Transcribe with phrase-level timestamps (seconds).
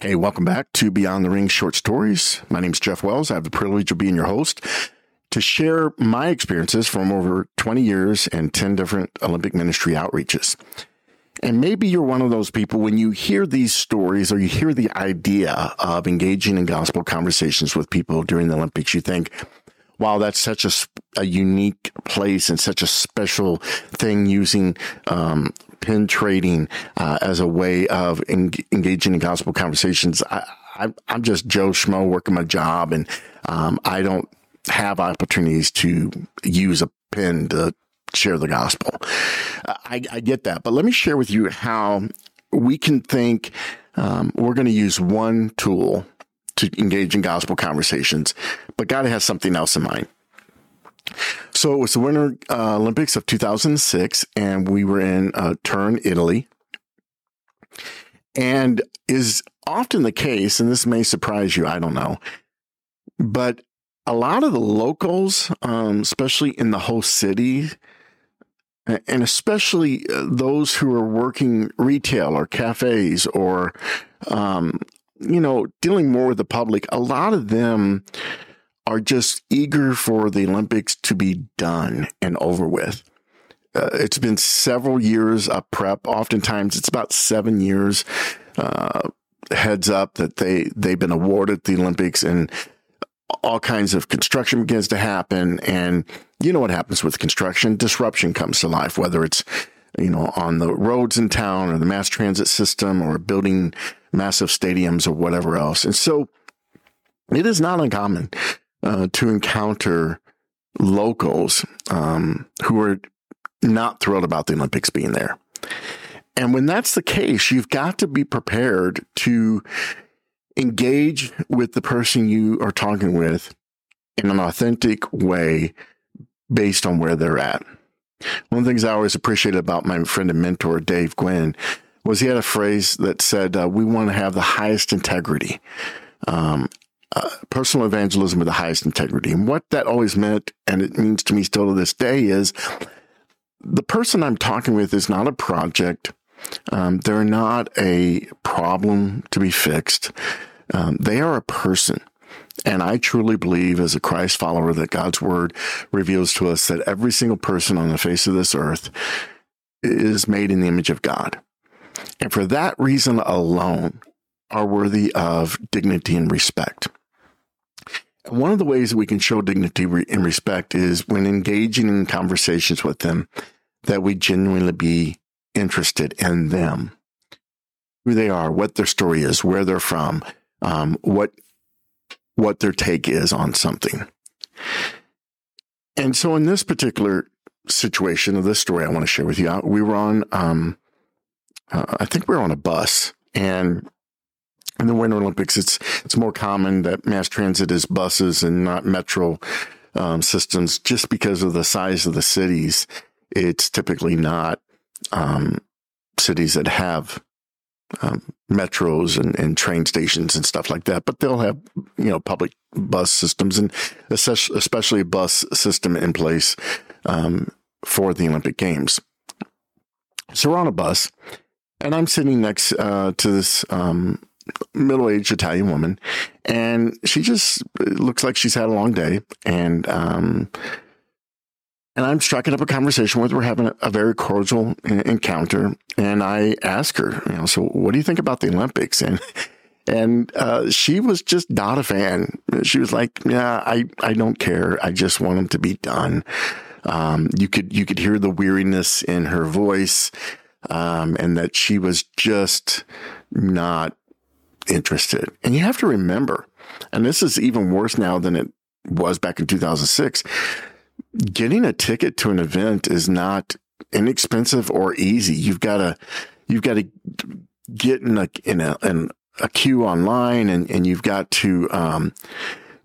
[0.00, 2.40] Hey, welcome back to Beyond the Ring Short Stories.
[2.48, 3.32] My name is Jeff Wells.
[3.32, 4.64] I have the privilege of being your host
[5.32, 10.54] to share my experiences from over 20 years and 10 different Olympic ministry outreaches.
[11.42, 14.72] And maybe you're one of those people when you hear these stories or you hear
[14.72, 19.32] the idea of engaging in gospel conversations with people during the Olympics, you think,
[19.98, 20.70] wow, that's such a,
[21.16, 24.76] a unique place and such a special thing using
[25.08, 30.22] um, pin trading uh, as a way of en- engaging in gospel conversations.
[30.30, 30.44] I,
[30.76, 33.08] I, am just Joe Schmo working my job, and
[33.48, 34.28] um, I don't
[34.68, 36.10] have opportunities to
[36.44, 37.74] use a pin to
[38.14, 38.96] share the gospel.
[39.66, 42.08] I, I get that, but let me share with you how
[42.52, 43.50] we can think
[43.96, 46.06] um, we're going to use one tool
[46.58, 48.34] to engage in gospel conversations,
[48.76, 50.08] but God has something else in mind.
[51.52, 56.00] So it was the Winter uh, Olympics of 2006, and we were in uh, Turin,
[56.04, 56.46] Italy.
[58.36, 62.18] And is often the case, and this may surprise you, I don't know,
[63.18, 63.60] but
[64.06, 67.70] a lot of the locals, um, especially in the host city,
[68.86, 73.74] and especially uh, those who are working retail or cafes or,
[74.28, 74.80] um,
[75.28, 78.04] you know, dealing more with the public, a lot of them
[78.86, 83.02] are just eager for the Olympics to be done and over with.
[83.74, 86.06] Uh, it's been several years of prep.
[86.06, 88.04] Oftentimes, it's about seven years
[88.56, 89.10] uh,
[89.50, 92.50] heads up that they they've been awarded the Olympics, and
[93.42, 95.60] all kinds of construction begins to happen.
[95.60, 96.04] And
[96.42, 97.76] you know what happens with construction?
[97.76, 99.44] Disruption comes to life, whether it's
[99.98, 103.74] you know on the roads in town or the mass transit system or building
[104.12, 105.84] massive stadiums or whatever else.
[105.84, 106.28] And so
[107.32, 108.30] it is not uncommon
[108.82, 110.20] uh, to encounter
[110.78, 113.00] locals um, who are
[113.62, 115.38] not thrilled about the Olympics being there.
[116.36, 119.62] And when that's the case, you've got to be prepared to
[120.56, 123.54] engage with the person you are talking with
[124.16, 125.74] in an authentic way
[126.52, 127.64] based on where they're at.
[128.48, 131.54] One of the things I always appreciated about my friend and mentor, Dave Gwynn,
[132.08, 135.60] was he had a phrase that said, uh, We want to have the highest integrity.
[136.26, 136.70] Um,
[137.14, 139.30] uh, personal evangelism with the highest integrity.
[139.30, 142.54] And what that always meant, and it means to me still to this day, is
[143.60, 146.14] the person I'm talking with is not a project.
[146.72, 150.10] Um, they're not a problem to be fixed.
[150.72, 152.00] Um, they are a person.
[152.64, 155.54] And I truly believe, as a Christ follower, that God's word
[155.92, 158.90] reveals to us that every single person on the face of this earth
[159.82, 161.38] is made in the image of God.
[162.20, 164.00] And for that reason alone,
[164.50, 166.88] are worthy of dignity and respect.
[168.28, 172.06] One of the ways that we can show dignity and respect is when engaging in
[172.06, 173.28] conversations with them
[173.84, 175.16] that we genuinely be
[175.54, 176.92] interested in them,
[178.04, 180.22] who they are, what their story is, where they're from,
[180.62, 181.32] um, what
[182.34, 184.06] what their take is on something.
[185.96, 187.28] And so, in this particular
[187.68, 190.78] situation of this story, I want to share with you, we were on, um,
[191.72, 193.88] uh, I think we were on a bus, and
[194.80, 198.84] in the Winter Olympics, it's it's more common that mass transit is buses and not
[198.84, 199.38] metro
[199.94, 202.86] um, systems, just because of the size of the cities.
[203.30, 204.60] It's typically not
[205.12, 205.58] um,
[206.18, 207.22] cities that have
[208.02, 211.58] um, metros and, and, train stations and stuff like that, but they'll have
[211.96, 213.72] you know public bus systems and
[214.10, 216.54] especially a bus system in place
[217.06, 217.50] um,
[217.84, 219.00] for the Olympic Games.
[220.34, 221.10] So we're on a bus,
[221.80, 224.22] and I'm sitting next uh, to this um,
[224.74, 225.98] middle-aged Italian woman,
[226.44, 230.50] and she just looks like she's had a long day, and um,
[231.96, 233.36] and I'm striking up a conversation with her.
[233.36, 237.92] We're having a, a very cordial encounter, and I ask her, you know, so what
[237.92, 239.02] do you think about the Olympics?
[239.08, 239.20] And
[239.88, 242.38] and uh, she was just not a fan.
[242.62, 244.78] She was like, "Yeah, I I don't care.
[244.82, 246.24] I just want them to be done."
[246.84, 250.10] Um, you could you could hear the weariness in her voice,
[250.68, 252.84] um, and that she was just
[253.30, 253.96] not
[254.68, 255.30] interested.
[255.42, 256.46] And you have to remember,
[256.92, 258.48] and this is even worse now than it
[258.88, 260.22] was back in 2006.
[261.32, 263.56] Getting a ticket to an event is not
[263.92, 265.34] inexpensive or easy.
[265.34, 265.96] You've got to,
[266.46, 266.88] you've got to
[267.74, 272.12] get in a, in a, in a queue online and, and you've got to, um,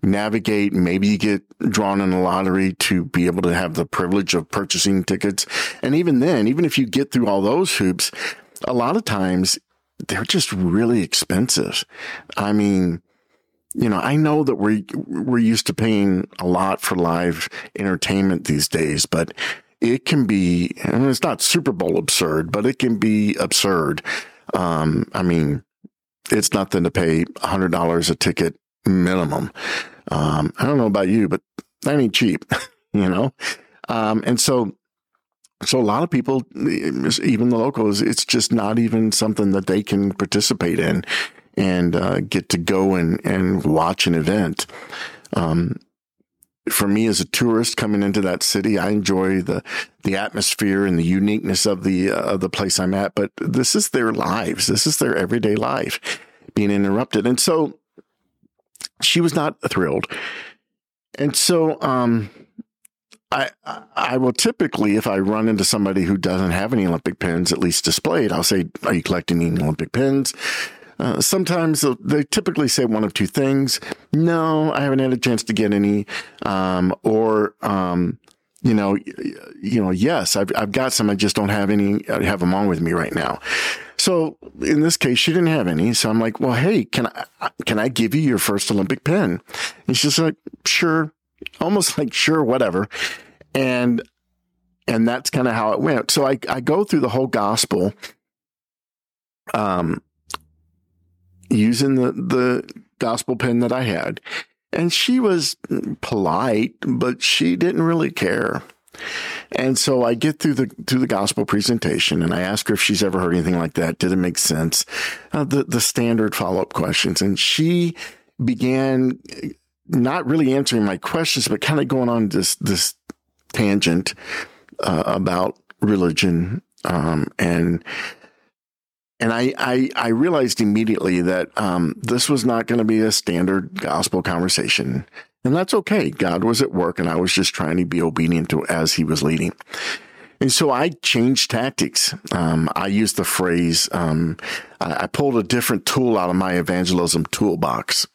[0.06, 0.72] navigate.
[0.72, 4.50] Maybe you get drawn in a lottery to be able to have the privilege of
[4.50, 5.46] purchasing tickets.
[5.82, 8.10] And even then, even if you get through all those hoops,
[8.66, 9.58] a lot of times
[10.08, 11.84] they're just really expensive.
[12.36, 13.02] I mean,
[13.74, 17.48] you know, I know that we're, we're used to paying a lot for live
[17.78, 19.34] entertainment these days, but
[19.80, 24.02] it can be, and it's not Super Bowl absurd, but it can be absurd.
[24.54, 25.64] Um, I mean,
[26.30, 28.54] it's nothing to pay $100 a ticket
[28.86, 29.50] minimum.
[30.10, 31.40] Um, I don't know about you, but
[31.82, 32.44] that ain't cheap,
[32.92, 33.32] you know?
[33.88, 34.76] Um, and so,
[35.64, 39.82] so a lot of people, even the locals, it's just not even something that they
[39.82, 41.04] can participate in
[41.56, 44.66] and uh, get to go and, and watch an event.
[45.34, 45.78] Um,
[46.70, 49.62] for me as a tourist coming into that city, I enjoy the
[50.02, 53.14] the atmosphere and the uniqueness of the uh, of the place I'm at.
[53.14, 54.66] But this is their lives.
[54.66, 56.20] This is their everyday life
[56.54, 57.78] being interrupted, and so
[59.02, 60.06] she was not thrilled.
[61.16, 62.30] And so, um,
[63.30, 63.50] I
[63.96, 67.58] I will typically, if I run into somebody who doesn't have any Olympic pins, at
[67.58, 70.32] least displayed, I'll say, "Are you collecting any Olympic pins?"
[70.98, 73.80] Uh, sometimes they typically say one of two things.
[74.12, 76.06] No, I haven't had a chance to get any.
[76.42, 78.18] Um, or, um,
[78.62, 78.96] you know,
[79.60, 81.10] you know, yes, I've, I've got some.
[81.10, 83.40] I just don't have any, I have them on with me right now.
[84.04, 85.94] So in this case, she didn't have any.
[85.94, 89.40] So I'm like, well, hey, can I, can I give you your first Olympic pin?
[89.86, 90.34] And she's like,
[90.66, 91.14] sure,
[91.58, 92.86] almost like, sure, whatever.
[93.54, 94.02] And,
[94.86, 96.10] and that's kind of how it went.
[96.10, 97.94] So I, I go through the whole gospel.
[99.54, 100.02] Um,
[101.48, 104.20] using the, the gospel pin that I had.
[104.70, 105.56] And she was
[106.02, 108.62] polite, but she didn't really care.
[109.52, 112.82] And so I get through the through the gospel presentation, and I ask her if
[112.82, 113.98] she's ever heard anything like that.
[113.98, 114.84] Did it make sense?
[115.32, 117.96] Uh, the the standard follow up questions, and she
[118.44, 119.18] began
[119.86, 122.94] not really answering my questions, but kind of going on this this
[123.52, 124.14] tangent
[124.80, 127.84] uh, about religion um, and
[129.20, 133.12] and I, I, I realized immediately that um, this was not going to be a
[133.12, 135.06] standard gospel conversation.
[135.44, 136.10] And that's okay.
[136.10, 139.04] God was at work and I was just trying to be obedient to as he
[139.04, 139.52] was leading.
[140.40, 142.14] And so I changed tactics.
[142.32, 144.36] Um, I used the phrase, um,
[144.80, 148.06] I, I pulled a different tool out of my evangelism toolbox.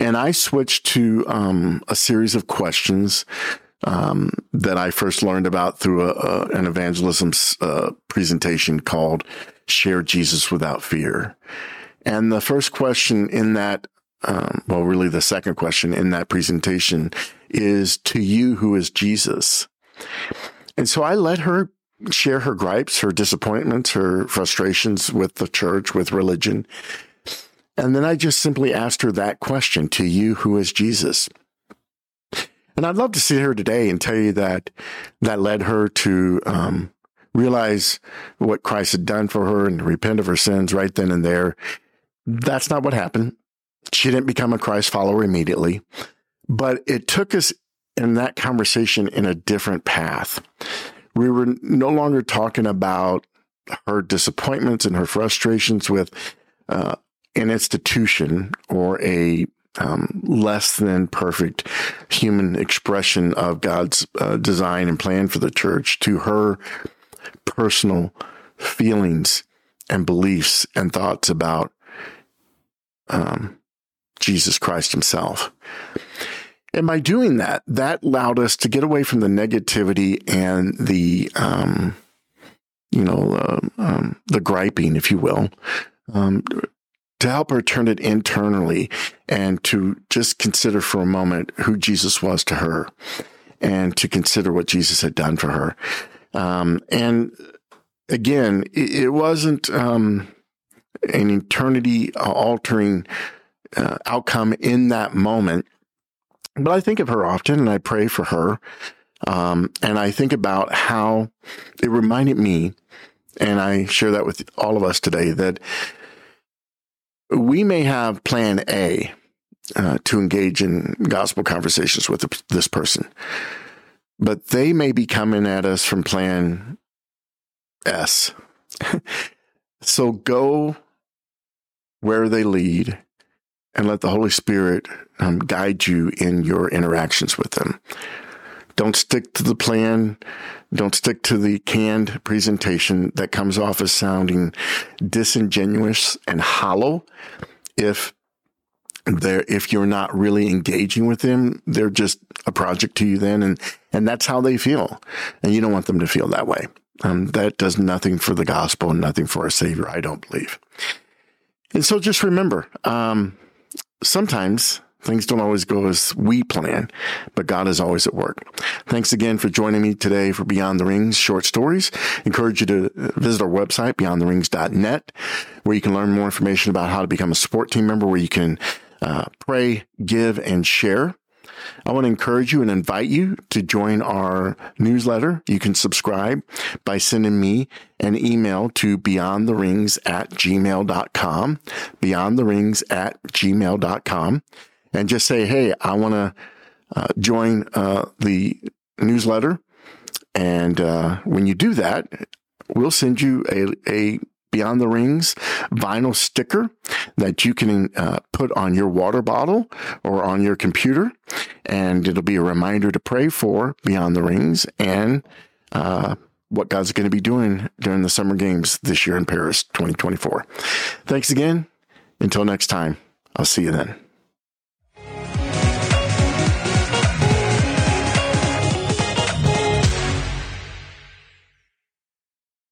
[0.00, 3.24] And I switched to um, a series of questions
[3.84, 9.24] um, that I first learned about through a, a, an evangelism uh, presentation called
[9.68, 11.36] "Share Jesus Without Fear."
[12.04, 13.86] And the first question in that,
[14.26, 17.10] um, well, really the second question in that presentation
[17.50, 19.68] is to you who is Jesus.
[20.76, 21.70] And so I let her
[22.10, 26.66] share her gripes, her disappointments, her frustrations with the church, with religion.
[27.76, 31.28] And then I just simply asked her that question to you who is Jesus.
[32.76, 34.70] And I'd love to see her today and tell you that
[35.20, 36.92] that led her to um,
[37.34, 38.00] realize
[38.38, 41.56] what Christ had done for her and repent of her sins right then and there.
[42.26, 43.36] That's not what happened.
[43.94, 45.80] She didn't become a Christ follower immediately,
[46.48, 47.52] but it took us
[47.96, 50.40] in that conversation in a different path.
[51.14, 53.26] We were no longer talking about
[53.86, 56.10] her disappointments and her frustrations with
[56.68, 56.96] uh,
[57.36, 59.46] an institution or a
[59.76, 61.68] um, less than perfect
[62.08, 66.58] human expression of God's uh, design and plan for the church to her
[67.44, 68.14] personal
[68.56, 69.42] feelings
[69.90, 71.72] and beliefs and thoughts about
[73.08, 73.58] um,
[74.24, 75.52] Jesus Christ Himself.
[76.72, 81.30] And by doing that, that allowed us to get away from the negativity and the,
[81.36, 81.96] um,
[82.90, 85.50] you know, uh, um, the griping, if you will,
[86.12, 86.42] um,
[87.20, 88.90] to help her turn it internally
[89.28, 92.88] and to just consider for a moment who Jesus was to her
[93.60, 95.76] and to consider what Jesus had done for her.
[96.34, 97.30] Um, and
[98.08, 100.28] again, it, it wasn't um,
[101.12, 103.06] an eternity altering
[103.76, 105.66] uh, outcome in that moment.
[106.56, 108.60] But I think of her often and I pray for her.
[109.26, 111.30] Um, and I think about how
[111.82, 112.74] it reminded me,
[113.40, 115.60] and I share that with all of us today, that
[117.30, 119.12] we may have plan A
[119.76, 123.08] uh, to engage in gospel conversations with this person,
[124.18, 126.76] but they may be coming at us from plan
[127.86, 128.32] S.
[129.80, 130.76] so go
[132.00, 132.98] where they lead
[133.76, 134.88] and let the Holy Spirit
[135.18, 137.80] um, guide you in your interactions with them.
[138.76, 140.16] Don't stick to the plan.
[140.72, 144.52] Don't stick to the canned presentation that comes off as sounding
[145.08, 147.04] disingenuous and hollow.
[147.76, 148.12] If
[149.06, 153.42] they're, if you're not really engaging with them, they're just a project to you then.
[153.42, 153.60] And,
[153.92, 155.00] and that's how they feel.
[155.42, 156.66] And you don't want them to feel that way.
[157.02, 159.88] Um, that does nothing for the gospel and nothing for our savior.
[159.88, 160.58] I don't believe.
[161.72, 163.36] And so just remember, um,
[164.04, 166.90] sometimes Things don't always go as we plan,
[167.34, 168.38] but God is always at work.
[168.86, 171.90] Thanks again for joining me today for Beyond the Rings short stories.
[172.24, 175.12] Encourage you to visit our website, beyondtherings.net,
[175.64, 178.18] where you can learn more information about how to become a support team member, where
[178.18, 178.58] you can
[179.02, 181.14] uh, pray, give, and share.
[181.86, 185.42] I want to encourage you and invite you to join our newsletter.
[185.48, 186.42] You can subscribe
[186.84, 187.68] by sending me
[188.00, 191.60] an email to beyondtherings at gmail.com,
[192.02, 194.42] beyondtherings at gmail.com,
[194.92, 196.34] and just say, Hey, I want to
[196.94, 198.58] uh, join uh, the
[198.98, 199.60] newsletter.
[200.34, 202.08] And uh, when you do that,
[202.74, 204.20] we'll send you a, a
[204.54, 205.34] Beyond the Rings
[205.72, 206.70] vinyl sticker
[207.16, 209.68] that you can uh, put on your water bottle
[210.04, 211.10] or on your computer.
[211.66, 215.24] And it'll be a reminder to pray for Beyond the Rings and
[215.72, 216.14] uh,
[216.50, 220.46] what God's going to be doing during the summer games this year in Paris 2024.
[221.04, 221.66] Thanks again.
[222.20, 222.96] Until next time,
[223.34, 224.03] I'll see you then.